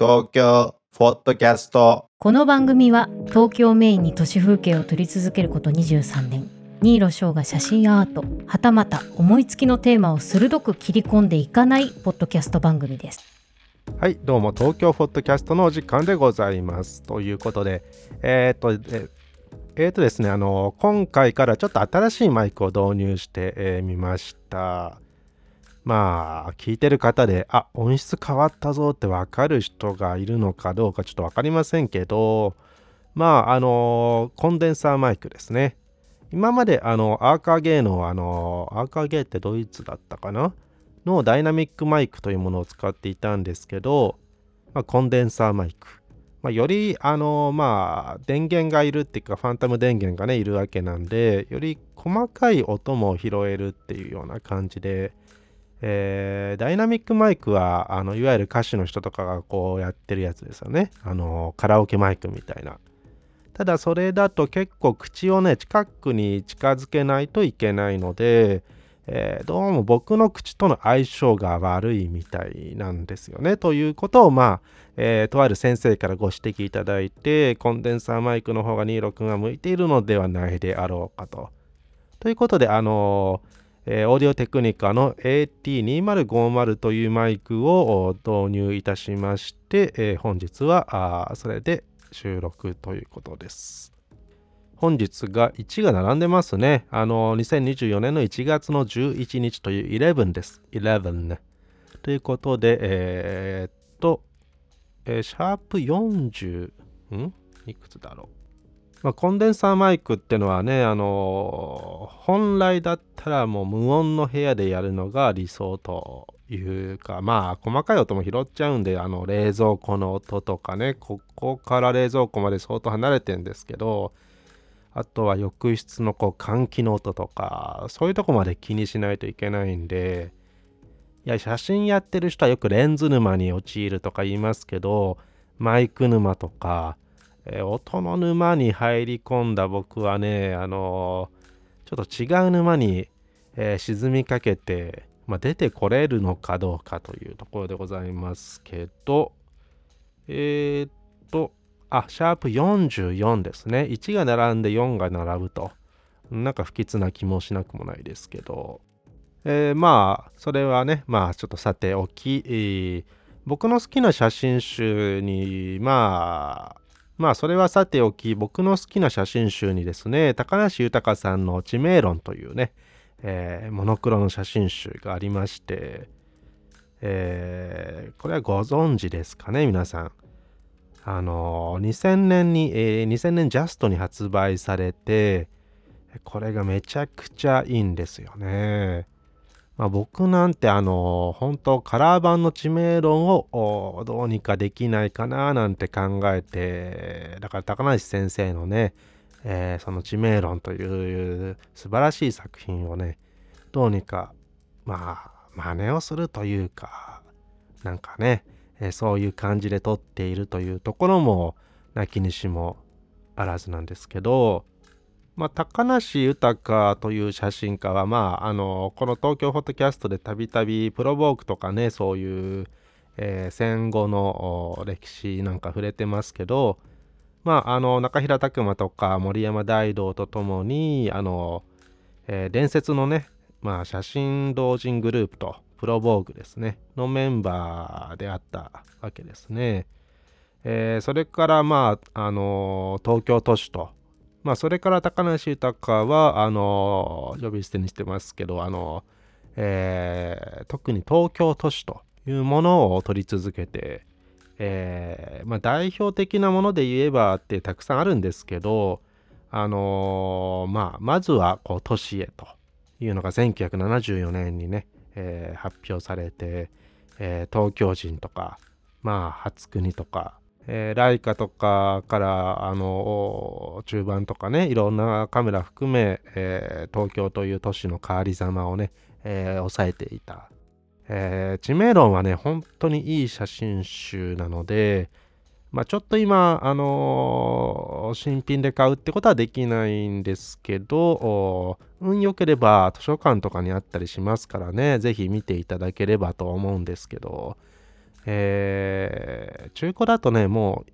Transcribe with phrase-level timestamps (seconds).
[0.00, 2.08] 東京フォットキャスト。
[2.20, 6.48] この番組は東京メインに都市風景を撮り続けること23年。
[6.80, 13.24] 新納翔が写真アートはたまた思いつきのテーマを鋭く切り込んでいかないポッドキャスト番組です。
[13.98, 17.02] はいどうも東京フォットキャストのお時間でございます。
[17.02, 17.82] ということで
[18.22, 19.08] えー、っとえ
[19.74, 25.00] えー、とですねあの今回からちょっと新しいマイクを導入してみ、えー、ました
[25.88, 32.54] まあ聞いてる方であ音質変わったぞってわかる人がいるのかどうかちょっと分かりませんけど
[33.14, 35.78] まああのコンデンサーマイクですね。
[36.30, 40.52] 今まであのアーカーゲーのあのアーカーゲーってドイツだったかな？
[41.06, 44.18] のダイナミックマイクというものを使っていたんですけど、
[44.74, 45.86] まあ、コンデンサーマイク、
[46.42, 55.14] まあ、よりあのまあ電源がいるっていうかファンタム電源がねいるわけなんでより細かい音も拾えるっていうような感じで
[55.80, 60.90] えー、ダイナミックマイクはあのいわゆる歌手の人とかがこうやってるやつですよね。
[61.02, 62.78] あのカラオケマイクみたいな。
[63.52, 68.62] ただそれだと結構口をね近くに近づけないといけないので、
[69.06, 73.56] えー、どうも僕の口との相性が悪いみたいなんですよね。
[73.56, 74.60] ということをまあ、
[74.96, 81.50] えー、とある先生からご指摘いただいてコンデンサーマイクの方が26が向いているのではないであろうかと。
[82.18, 83.58] ということであのー
[83.90, 93.94] えー、オーディオテクニカの AT2050 というマイクを導入いたしまして、えー、本日はそれで収録ということです。
[94.76, 96.86] 本日が1が並んでますね。
[96.90, 100.60] あの、2024年の1月の11日という11です。
[100.72, 101.40] 11ね。
[102.02, 104.22] ということで、えー、っと、
[105.06, 106.72] えー、シャープ40、
[107.16, 107.32] ん？
[107.66, 108.37] いくつだろう？
[109.02, 124.12] まあ、コンデンサーマイクってのはね、あの、本来だったらもう無音の部屋でやるのが理想というか、まあ、細かい音も拾っちゃうんで、あの、冷蔵庫の音とかね、ここから冷蔵庫まで相当離れてんですけど、
[124.92, 130.32] あとは浴室のこう換気の音とか、そういうとこまで気にしないといけないんで、
[131.24, 135.18] いや、写真やってる人はよくレンズ沼に陥るとか言いますけど、
[135.58, 136.96] マイク沼とか、
[137.50, 143.08] えー、音の沼に入り込んだ僕はね、あのー、ちょっと違う沼に、
[143.56, 149.32] えー、沈みかけて、まあ、出てこれるのかどうかというところでございますけど、
[150.26, 150.90] えー、っ
[151.30, 151.52] と、
[151.90, 153.88] あ、シャープ44ですね。
[153.90, 155.70] 1が並んで4が並ぶと。
[156.30, 158.80] なんか不吉な気もしなくもないですけど、
[159.44, 163.04] えー、まあ、それはね、まあ、ちょっとさておき、えー、
[163.46, 166.77] 僕の好きな写真集に、まあ、
[167.18, 172.72] まあそれはさておき僕の好きな写真集にですね高梨豊さんの「知名論」というね、
[173.22, 176.08] えー、モノクロの写真集がありまして、
[177.00, 180.12] えー、これはご存知ですかね皆さん。
[181.04, 185.48] あの2000年に、えー、2000年ジャストに発売されて
[186.22, 189.06] これがめちゃくちゃいいんですよね。
[189.78, 198.92] まあ、僕なんてあの本当カラー版の知名論をどうにかできないかななんて考えてだから高梨先生のね、
[199.44, 203.18] えー、その知名論という素晴らしい作品をね
[203.70, 204.32] どうにか
[204.84, 207.22] まあ真似をするというか
[207.84, 208.44] なんかね、
[208.80, 211.54] えー、そういう感じで撮っているというところも
[211.94, 212.78] なきにしも
[213.36, 214.64] あらずなんですけど
[215.38, 222.66] まあ、高梨豊という写真家は、まあ、あのこの東京フォトキャストでたびたびプロボークとかねそういう、
[223.18, 226.80] えー、戦後の歴史なんか触れてますけど、
[227.44, 231.62] まあ、あの中平拓磨とか森山大道とともにあの、
[232.26, 233.28] えー、伝説のね、
[233.62, 239.86] まあ、写真同人グループとプロボーグですねのメンバーであったわけですね。
[240.64, 243.90] えー、それからまああの東京都市と
[244.48, 249.04] まあ、それから高梨豊は、あの、呼び捨てにしてますけど、あの、
[249.56, 254.06] えー、特に東京都市というものを取り続けて、
[254.58, 259.02] えー、まあ、代表的なもので言えばってたくさんあるんですけど、
[259.50, 262.48] あのー、まあ、まずはこう都市へと
[263.00, 266.70] いうのが1974年にね、えー、発表されて、
[267.18, 268.58] え東京人とか、
[269.02, 270.38] まあ、初国とか、
[270.70, 278.92] えー、ライカとかからあの中盤とかねいろんなカメラ含め、えー、東京という都市の変わりざまをね、
[279.24, 280.50] えー、抑えていた、
[281.08, 285.08] えー、知名論はね本当にいい写真集なので、
[285.72, 297.56] まあ、ちょっと今、あのー、新品で買うってことはできないんですけど、運良ければ図書館とかにあったりしますからね、ぜひ見ていただければと思うんですけど、
[298.26, 300.84] えー中古だとね、も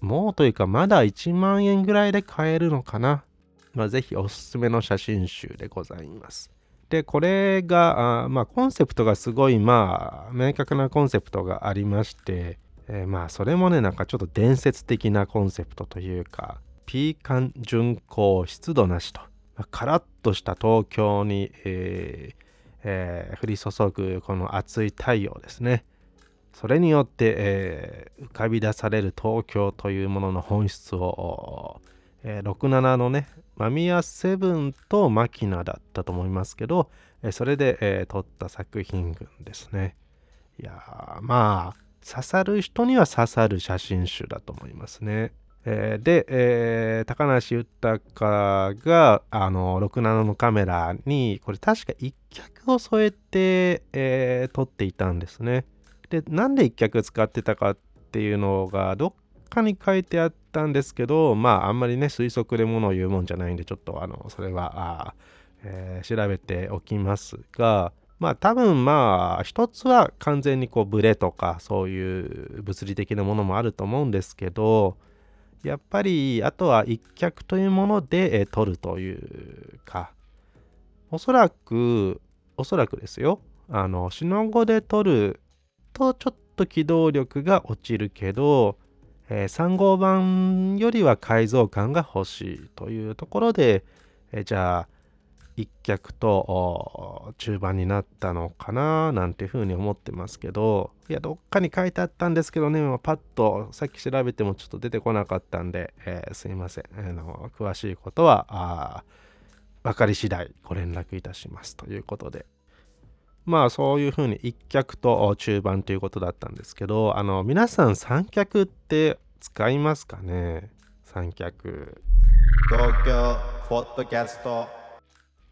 [0.00, 3.24] う、もうというか、まだ1万円ぐらいで買えるのかな。
[3.74, 6.50] まあ、ぜひおすすめの写真集でございます。
[6.88, 19.20] で、これが、あまあ、コンセプトがすごい、まあ、明確なコンセプトがありまして、えーまあ、それもね、なんかちょっと伝説的なコンセプトというか、ピーカン巡航湿度なしと、
[19.56, 22.46] まあ、カラッとした東京に、えー
[22.84, 25.84] えー降り注ぐこの熱い太陽ですね。
[26.58, 31.82] それによって、えー浮かび出される東京というものの本質を、
[32.22, 36.88] えー67のね、マミヤセブンとマキナだったと思いますけど、
[37.22, 39.96] えーそれで、えー撮った作品群ですね。
[40.58, 45.34] いやーまあ、刺さる人には刺さる写真集だと思いますね。
[45.66, 48.00] えーで、えー高梨豊
[48.74, 55.66] があの67のカメラにこれ確か一脚を添えて、えー撮っていたんですね。
[56.08, 57.76] でなんで一脚使ってたかっ
[58.12, 59.12] ていうのがどっ
[59.48, 65.14] かに書いてあったんですけどまああんまりね推測でものを言うもんじゃないんでちょっとあのそれはあ、
[65.62, 74.96] えー調べておきますがまあ多分まあ一つは完全にこうブレとかそういう物理的なものもあると思うんですけど
[75.62, 80.12] やっぱりあとは一脚というもので、えー撮るというか
[81.10, 82.20] おそらく
[82.56, 83.40] おそらくですよ。
[83.68, 85.40] あのシノゴで撮る
[85.96, 88.76] とちょっと機動力が落ちるけど、
[89.30, 93.82] え3号版よりは改造感が欲しいというところで、
[94.30, 94.88] えじゃあ
[95.56, 106.84] 一脚と中盤になったのかななんていうふうに思ってますけどいやどっかに書いてあったんですけどねパッとさっき調べてもちょっと出てこなかったんで、えーすいません。
[106.98, 109.02] あの詳しいことは
[109.82, 112.44] 分かり次第ご連絡いたしますということで。
[113.46, 120.70] まあそういうふうに一脚と中盤ということだったんですけどあの皆さん三脚って使いますかね？
[121.04, 122.02] 三脚。
[122.68, 123.36] 東京
[123.68, 124.66] ポッドキャスト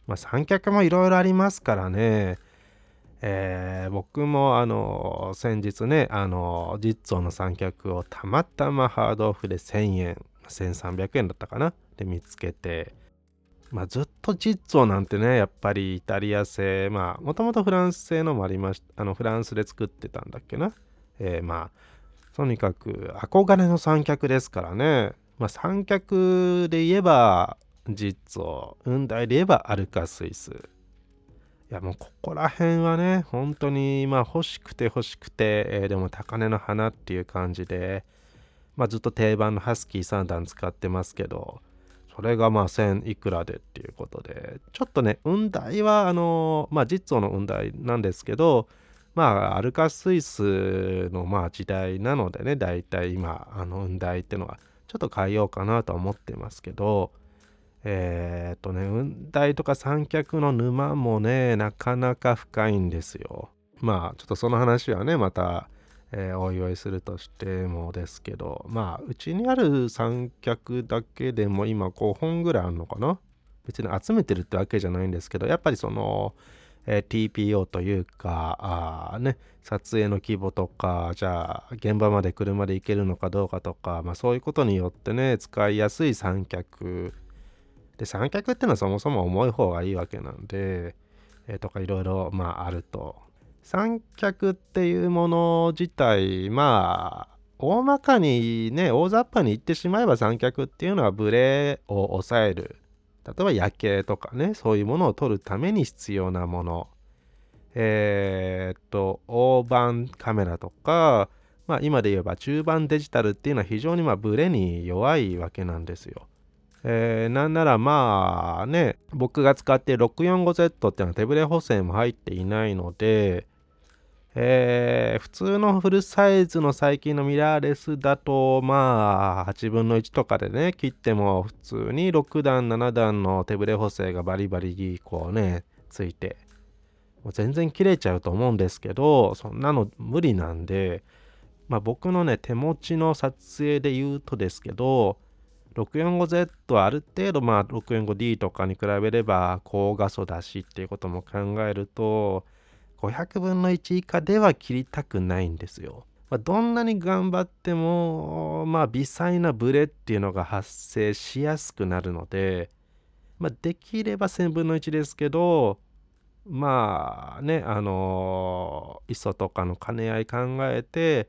[0.07, 2.39] まあ、三脚もいろいろありますからね、
[3.23, 11.73] えー僕もあの先日ねあのジッツォの三脚をたまたまハードオフで1000円1300円だったかな？
[11.97, 12.93] で見つけて、
[13.75, 20.73] まあ、ずっとジッツォなんてねやっぱりイタリア製まあもともとフランス製のもありましたあのフランスで作ってたんだっけな、
[21.19, 27.57] えーまあとにかく憧れの三脚ですからね、まあ、三脚で言えば
[27.89, 30.51] ジッツォ、雲台で言えばアルカスイス。
[30.51, 38.05] いやもうここら辺はね、本当にまあ欲しくて欲しくて、えーでも高値の花っていう感じで、
[38.77, 41.61] まあずっと定番のハスキー3段使ってますけど、
[42.15, 48.69] それがまあ1000いくらでっていうことで、ちょっとね、雲台はあのまあジッツォの雲台なんですけど、
[49.15, 57.11] まあアルカスイスのまあ時代なのでね、だいたい今、あの雲台ってのはちょっと変えようかなとは思ってますけど、
[57.85, 63.51] えーっとね、雲台とか三脚の沼もね、なかなか深いんですよ。
[63.81, 65.69] まあ、ちょっとその話はね、また、
[66.17, 73.19] えーおいおいするとしてもですけど、まあ、うちにある三脚だけでも今5本ぐらいあるのかな？
[73.67, 76.35] 別に集めてるってわけじゃないんですけど、やっぱりその、
[76.87, 78.59] えー TPO というか、
[79.13, 87.13] あね、撮影の規模とか、じゃあ、現場まで車で行けるのかどうかとか、まあそういうことによってね、使いやすい三脚、
[87.97, 90.95] で三脚ってのはそもそも重い方がいいわけなんで、
[91.49, 93.17] えとかいろいろまああると。
[93.65, 102.77] 三脚っていうもの自体まあ大まかにね大雑把に言ってしまえば三脚っていうのはブレを抑える
[103.27, 106.89] 例えば夜景とかねそういうものを撮るために必要なもの
[107.75, 111.31] えーっと大判カメラとか
[111.67, 116.27] まあ今で言えば中盤デジタルっていうのは非常にまあブレに弱いわけなんですよ。
[116.85, 123.47] えーなんならまあね僕が使っている 645Z っていうのは手ブレ補正も入っていないので、
[124.35, 136.37] えー普通のフルサイズの最近のミラーレスだとまあ8分の1とかでね切っても普通に6段7段の手ブレ補正がバリバリこうねついて
[137.23, 141.05] もう全然切れちゃうと思うんですけどそんなの無理なんで
[141.69, 145.17] まあ僕のね手持ちの撮影で言うとですけど
[145.77, 152.45] 645Z はある程度まあ 645D とかに比べれば高画素だしっていうことも考えると
[153.11, 156.07] 500分の1以下では切りたくないんですよ。
[156.31, 162.71] まあ、どんなに頑張ってもまあ微細なブレっていうのが発生しやすくなるので、
[163.39, 165.79] まあ、できれば1000分の1ですけど
[166.47, 171.29] まあねあの ISO とかの兼ね合い考えて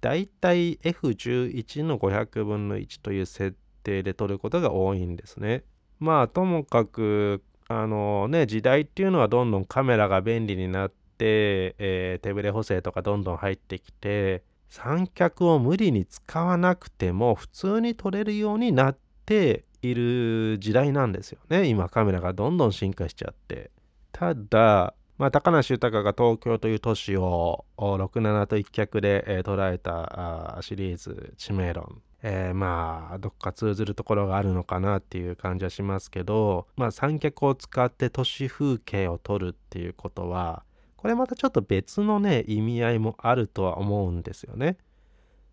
[0.00, 5.64] だいたい F11 の500分の1という設定で撮ることが多いんですね。
[5.98, 21.66] まあともかくあのね時代っていうのはどんどんカメラが便利になって、えー、手ブレ補正とかどんどん入ってきて三脚を無理に使わなくても普通に撮れるようになっている時代なんですよね。
[21.66, 23.70] 今カメラがどんどん進化しちゃって。
[24.12, 40.64] ただまあ、高梨豊が東京という都市を67と一脚で、えー、捉えたシリーズ「知名論」えー、まあどっか通ずるところがあるのかなっていう感じはしますけど、まあ、三脚を使って都市風景を撮るっていうことは
[41.04, 44.78] これまたちょっと別のね意味合いもあるとは思うんですよね。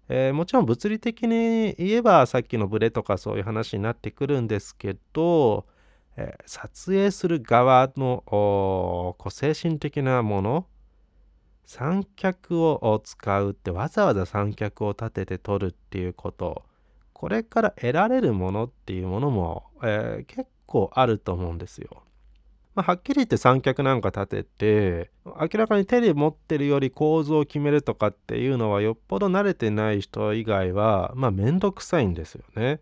[0.07, 5.65] えー、もちろん物理的に言えばさっきのブレとかそういう話になってくるんですけど、
[6.15, 10.67] えー、撮影する側のこう精神的なもの
[11.65, 16.63] 三脚を使うってわざわざ三脚を立てて撮るっていうこと
[17.11, 22.03] これから得られるものっていうものも、えー、結構あると思うんですよ。
[22.73, 32.79] まあ、はっきり言って三脚なんか立てて明らかに手で持ってるより構造を決めるとかっていうのはよっぽど慣れてない人以外はまあめんどくさいんですよね。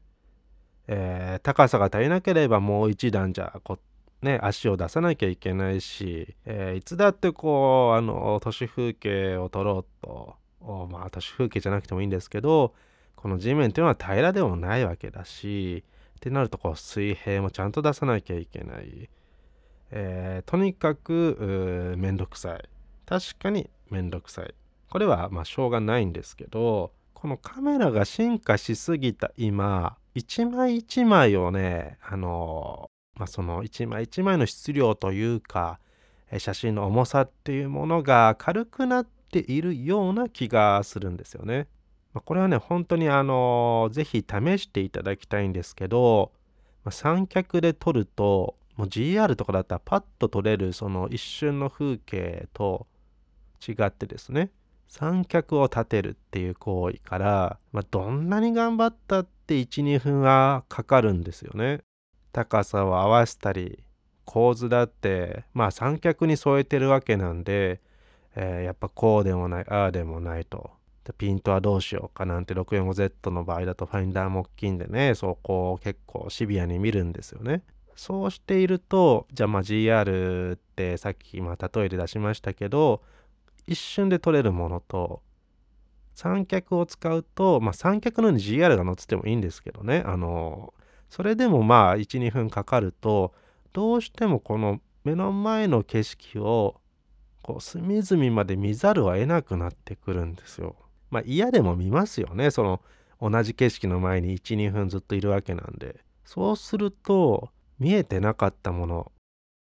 [0.87, 3.79] えー、高さが足りなければもう一段じゃこ
[4.21, 10.35] ね、足を出さなきゃいけないし、えー、いつだってこうあの都市風景を撮ろうと
[10.89, 12.73] まあ都市風景じゃなくてもいいんですけど
[13.15, 15.85] この地面っていうのは平らでもないわけだし
[16.17, 19.09] ってなるとこう水平もちゃんと出さなきゃいけない、
[19.91, 22.69] えー、とにかくめんどくさい
[23.05, 24.53] 確かにめんどくさい
[24.89, 35.79] これはまあしょうがないんですけどこのカメラが進化しすぎた今一枚一枚をねあのまあ、その一枚一枚の質量というか
[36.37, 41.67] 写真の重さっていうものが軽くなっているような気がするんですよね。
[42.13, 46.31] まあ、これはね本当にあの是非試していただきたいんですけど、
[46.83, 52.87] まあ、三脚で撮るともう GR とかだったらパッと撮れるその一瞬の風景と
[53.67, 54.51] 違ってですね
[54.87, 61.81] 三脚を立てるっていう行為から、まあ、どんなに頑張ったって12分はかかるんですよね。
[62.31, 63.83] 高さを合わせたり
[64.23, 67.81] 構図だってまあ三脚に添えてるわけなんで、
[68.37, 70.71] えー、やっぱこうでもないああでもないと
[71.17, 77.63] ピントはどうしようかなんて 645Z の場合だとファインダーも大きいんでねそこを結構シビアに見るんですよね。
[77.99, 83.01] そうしているとじゃあまあ GR ってさっき今例えで出しましたけど
[83.67, 85.21] 一瞬で撮れるものと
[86.15, 90.73] 三脚を使うとまあ三脚のように GR が乗っててもいいんですけどねあの
[91.09, 93.33] それでもまあ12分かかると
[93.73, 96.79] どうしてもこの目の前の景色を
[97.43, 100.77] こう隅々まで見ざるを得なくなってくるんですよ。
[101.11, 102.79] まあ嫌でも見ますよねその
[103.21, 105.99] 同じ景色の前に12分ずっといるわけなんで。
[106.23, 107.49] そうすると
[107.79, 109.11] 見えてなかったもの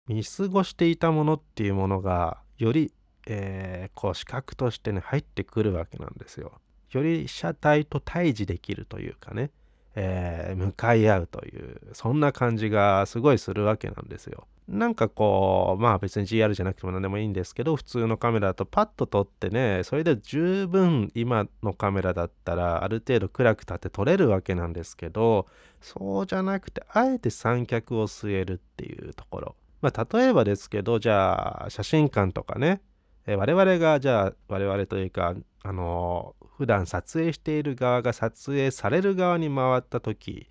[0.07, 2.93] 見過ごしていたものっていうものがより、
[3.27, 6.53] えー、こう視覚としてね入ってくるわけなんですよ。
[6.91, 9.51] より車体と対峙できるというかね
[9.99, 14.47] えー、向かい合うというそんな感じがすごいするわけなんですよ。
[14.67, 25.47] なんかこうまあ別に GR じゃなくても何でもいいんですけど普通のカメラだとパッと撮ってねそれで十分今のカメラだったらある程度暗く立って撮れるわけなんですけど
[25.79, 29.55] そうじゃなくてあえて三脚を据えるっていうところ。
[29.81, 32.81] まあ例えばですけどじゃあ写真館とかね
[33.27, 40.47] え我々がじゃあ我々というかあの普段撮影している側が撮影される側に回った時、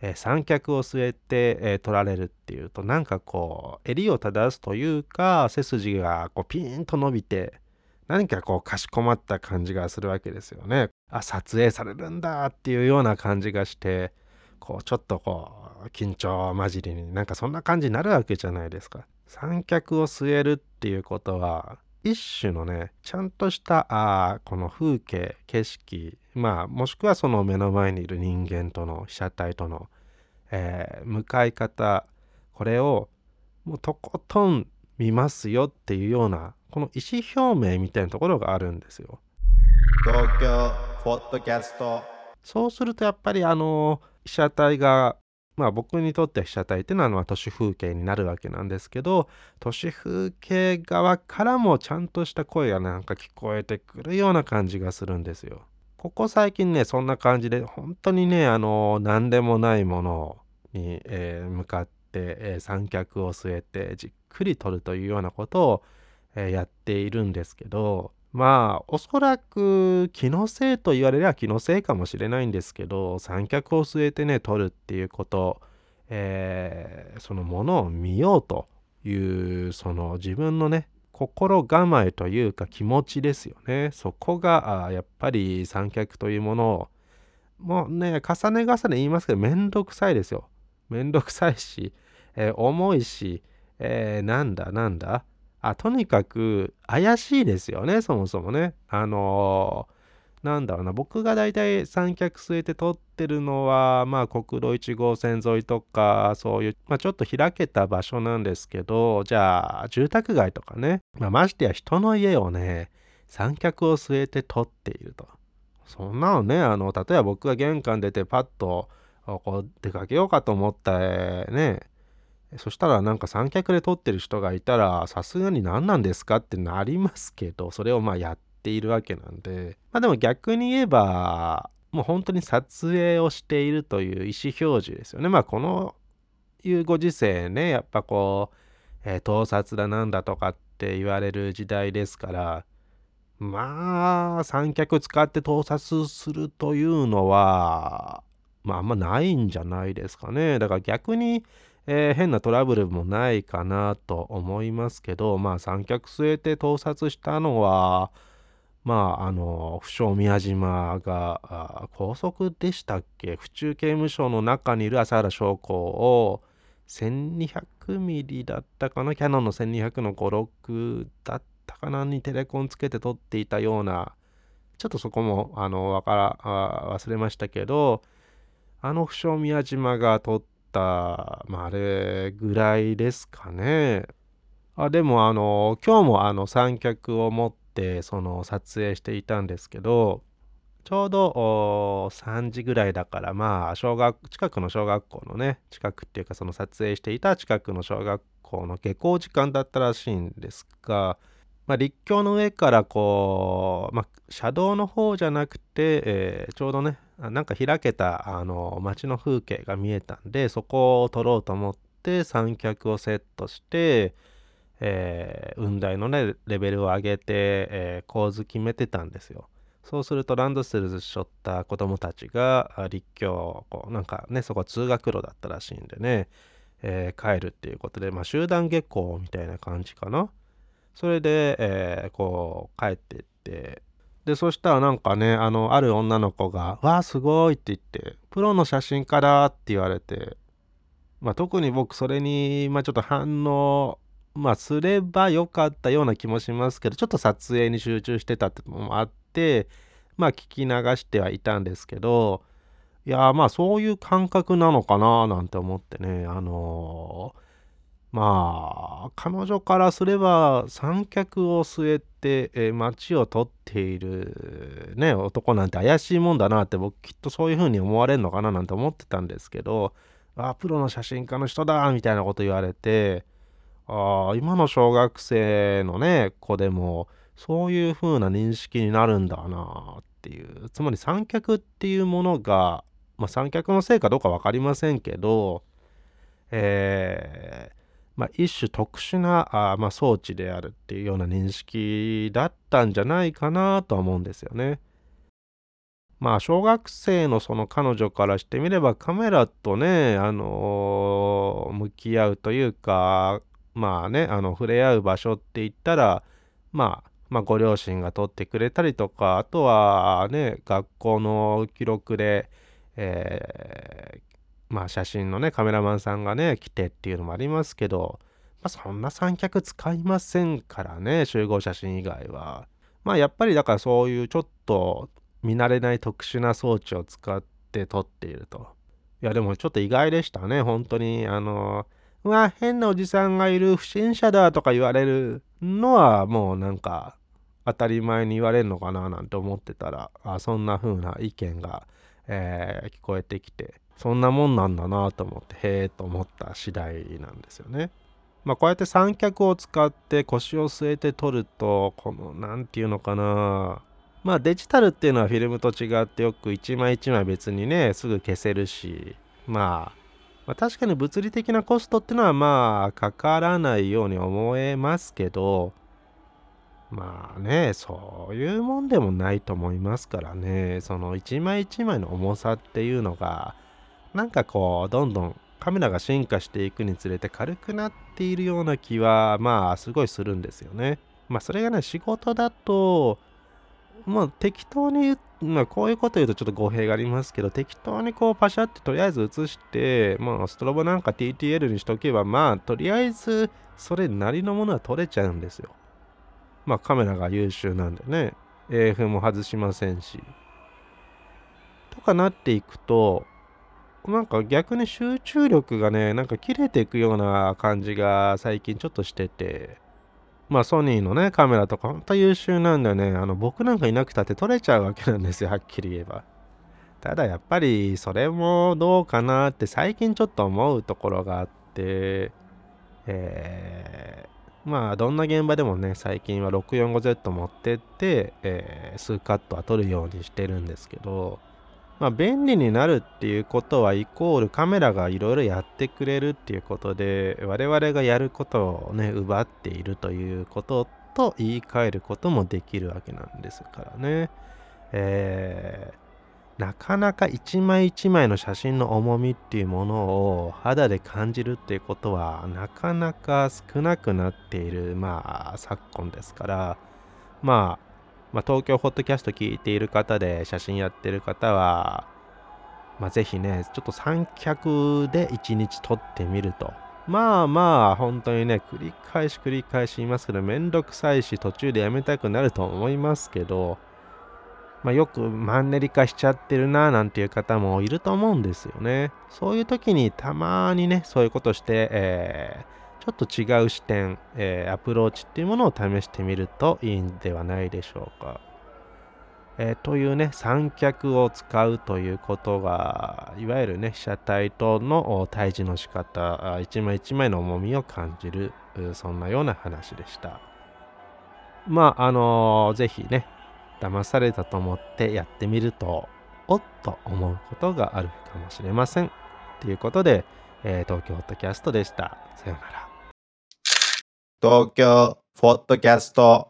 [0.00, 7.60] えー、三脚を据えて、えー、撮られるっていうとなんかこう襟を正すというか背筋がこうピーンと伸びて
[8.08, 10.88] 何かこうかしこまった感じがするわけですよね。
[11.10, 14.12] あ撮影されるんだっていうような感じがして
[14.58, 15.52] こうちょっとこ
[15.84, 19.06] う緊張混じりになんかそんな感じになるわけじゃないですか。
[19.26, 29.88] 三脚を据えるっていうことは一種のねちゃんとしたあこの風景景色まあもしくはその目の前にいる人間との被写体との、
[30.50, 32.06] えー、向かい方
[32.52, 33.08] これを
[33.64, 34.66] もうとことん
[34.98, 37.22] 見ますよっていうようなこの意思
[37.52, 39.18] 表明みたいなところがあるんですよ。
[40.04, 40.72] 東京
[41.02, 42.02] フォットキャスト
[42.42, 45.16] そうするとやっぱりあの被写体が
[45.56, 55.62] まあ僕にとって被写体っていうのは都市風景になるわけなんですけど都市風景側からもちゃんとした声がなんか聞こえてくるような感じがするんですよ。
[56.00, 60.38] ここ最近ねそんな感じで本当にねあの何でもないもの
[60.72, 65.82] に、えー、向かって、えー、三脚を据えてじっくり撮るというようなことを、
[66.34, 75.60] えーやっているんですけどまあおそらく気のせいと言われれば気のせいかもしれないんですけど三脚を据えてね撮るっていうこと、
[76.08, 78.68] えーそのものを見ようと
[79.04, 79.12] い
[79.68, 80.88] うその自分のね
[81.20, 83.90] 心構えというか気持ちですよね。
[83.92, 86.88] そこがやっぱり三脚というものを
[87.58, 90.48] もうね重ね重ね言いますけどめんどくさいですよ。
[90.88, 91.92] めんどくさいし、
[92.36, 93.42] えー重いし、
[93.78, 95.24] えーなんだなんだ。
[95.60, 98.72] あとにかく怪しいですよねそもそもね。
[98.88, 99.99] あのー
[100.42, 100.92] なんだろうな。
[100.92, 112.90] 僕が大体三脚据えて撮ってるのはまあ国道1号線沿いとかそういう、まあ、ちょっと開けた場所なんですけどじゃあ住宅街とかね、まあ、ましてや人の家をね
[113.28, 115.28] 三脚を据えて撮っていると。
[115.86, 118.88] そんなのねあの例えば僕が玄関出てパッと
[119.26, 121.80] こう出かけようかと思ったね。
[122.56, 135.28] そしたらなんか三脚で撮ってる人がいたらさすがに何なんですかってなりますけどそれをまあやってているわけなんでまあでも逆に言えばもう本当に撮影をしているという意思表示ですよね。
[135.28, 135.94] まあこの
[136.62, 138.56] いうご時世ねやっぱこう、
[139.04, 142.64] えー盗撮だなんだとかって言われる時代ですから
[143.38, 148.22] まあ三脚使って盗撮するというのは
[148.62, 150.58] まああんまないんじゃないですかね。
[150.58, 151.42] だから逆に
[151.86, 158.12] えー変なトラブルもないかなと思いますけどまあ三脚据えて盗撮したのは
[158.90, 163.36] まああの不詳宮島があ拘束でしたっけ？
[163.36, 166.42] 府中刑務所の中にいる朝原将校を
[166.88, 169.14] 1200ミリだったかな？
[169.14, 172.04] キャノンの1200の56だったかな？
[172.04, 174.16] にテレコンつけて撮っていたような。
[174.76, 178.02] ちょっとそこもあのわからあ忘れましたけど
[178.80, 180.42] あの不詳宮島が撮っ
[180.72, 184.06] た、まあ、あれぐらいですかね。
[184.74, 190.22] あでもあの今日もあの三脚を持ってその撮影していたんですけど
[190.84, 201.18] ちょうど3時ぐらいだからまあ小学近くの小学校のね近くっていうかその撮影していた近くの小学校の下校時間だったらしいんですが、
[201.66, 214.14] まあ、陸橋の上からこう、まあ、車道の方じゃなくて、えーちょうどねあなんか開けたあの街の風景が見えたんでそこを撮ろうと思って三脚をセットして、
[214.80, 219.48] えー雲台のねレベルを上げて、えー構図決めてたんですよ。
[219.84, 226.28] そうするとランドセルしょった子供たちが立教こうなんかねそこ通学路だったらしいんでね、
[226.82, 230.30] えー帰るっていうことで、まあ、集団下校みたいな感じかな。
[230.94, 233.82] それで、えーこう帰ってって
[234.24, 240.36] でそしたらなんかねあのある女の子が「わあすごい」って言って「プロの写真家だ」って言われて、
[241.20, 243.98] まあ、特に僕それに、まあ、ちょっと反応
[244.40, 249.68] まあすればよかったような気もしますけどちょっと撮影に集中してたってのもあって
[250.16, 252.42] まあ聞き流してはいたんですけど
[253.06, 256.26] いやまあそういう感覚なのかななんて思ってね。
[256.26, 257.50] あのー
[258.12, 269.94] まあ彼女からすれば三脚を据えて、えー街を撮っているね男なんて怪しいもんだなって僕きっとそういう風に思われるのかななんて思ってたんですけど
[270.36, 273.24] あプロの写真家の人だみたいなこと言われて
[273.92, 282.84] あー今の小学生のね子でもそういう風な認識になるんだなっていうつまり三脚っていうものが、
[283.18, 285.64] まあ、三脚のせいかどうか分かりませんけど
[286.52, 287.80] えー
[288.16, 294.78] まあ、一種特殊なあ、まあ、装置であるっていうような認識だったんじゃないかなとは思うんですよね。
[296.18, 303.40] まあ小学生のその彼女からしてみればカメラとね、あのー向き合うというか
[303.74, 306.22] まあねあの触れ合う場所って言ったら、
[306.72, 312.50] まあ、まあご両親が撮ってくれたりとかあとはね学校の記録で、
[312.96, 314.30] えー
[314.70, 318.20] まあ写真のねカメラマンさんがね来てっていうのもありますけど、
[318.62, 322.66] まあ、そんな三脚使いませんからね集合写真以外は。
[323.02, 325.10] まあやっぱりだからそういうちょっと
[325.42, 328.68] 見慣れない特殊な装置を使って撮っていると。
[329.22, 331.86] いやでもちょっと意外でしたね本当にあの
[332.24, 337.16] うわ変なおじさんがいる不審者だとか言われるのはもうなんか
[337.64, 341.86] 当たり前に言われるのかななんて思ってたらあそんな風な意見が、
[342.26, 347.90] えー聞こえてきてそんなもんなんだなと思ってへえと思った次第なんですよね。
[348.44, 353.82] まあこうやって三脚を使って腰を据えて撮るとこの何て言うのかな
[354.24, 359.99] まあデジタルっていうのはフィルムと違ってよく一枚一枚別にねすぐ消せるしまあ
[360.46, 365.72] まあ、確かに物理的なコストってのはまあかからないように思えますけど
[366.90, 373.54] まあねそういうもんでもないと思いますからねその一枚一枚の重さっていうのが
[374.12, 380.98] なんかこうどんどんカメラが進化していくにつれて軽くなっているような気はまあすごいするんですよね。
[381.28, 383.18] まあそれがね仕事だと
[384.06, 395.70] まあ適当にまあこういうこと言うとちょっと語弊がありますけど適当にこうパシャってとりあえず映してまあストロボなんか TTL にしとけばまあとりあえずそれなりのものは撮れちゃうんですよ。
[396.66, 398.34] まあカメラが優秀なんでね
[398.70, 400.22] AF も外しませんし。
[401.90, 403.26] とかなっていくと
[404.08, 409.76] なんか逆に集中力がね、なんか切れていくような感じが最近ちょっとしてて、
[410.50, 413.12] まあソニーのね、カメラとかほんと優秀なんだよね。
[413.12, 416.24] あの僕なんかいなくたって撮れちゃうわけなんですよ、はっきり言えば。
[417.00, 422.32] ただやっぱりそれもどうかなって最近ちょっと思うところがあって、
[423.06, 431.38] えー、まあどんな現場でもね、最近は 645Z 持ってって、えー、数カットは撮るようにしてるんですけど、
[432.00, 444.30] まあ、便利になるっていうことはイコールカメラがいろいろやってくれるっていうことで我々がやることをね奪っているということと言い換えることもできるわけなんですからね。
[444.92, 456.76] えー、なかなか一枚一枚の写真の重みっていうものを肌で感じるっていうことはなかなか少なくなっているまあ昨今ですから
[457.42, 457.89] まあ
[458.32, 462.06] まあ、東京ホットキャスト聞いている方で写真やってる方は、
[462.98, 466.72] まあ、ぜひね、ちょっと三脚で一日撮ってみると。
[467.08, 473.78] まあまあ、本当にね、繰り返し繰り返し言いますけど、めんどくさいし、途中でやめたくなると思いますけど、
[474.84, 479.12] まあ、よくマンネリ化しちゃってるななんていう方もいると思うんですよね。
[479.28, 488.40] そういう時にたまにね、そういうことして、えーちょっと違う視点、えー、アプローチっていうものを試してみるといいんではないでしょうか。
[489.58, 498.52] えー、というね、三脚を使うということが、いわゆるね、被写体との対峙の仕方、一枚一枚の重みを感じる、
[498.94, 500.40] そんなような話でした。
[501.66, 503.26] まあ、あのー、ぜひね、
[503.80, 506.08] 騙されたと思ってやってみると、
[506.48, 509.10] おっと思うことがあるかもしれません。
[509.60, 510.24] ということで、
[510.64, 512.16] えー、東京ホットキャストでした。
[512.36, 512.89] さようなら。
[514.42, 516.48] 東京フォットキャスト。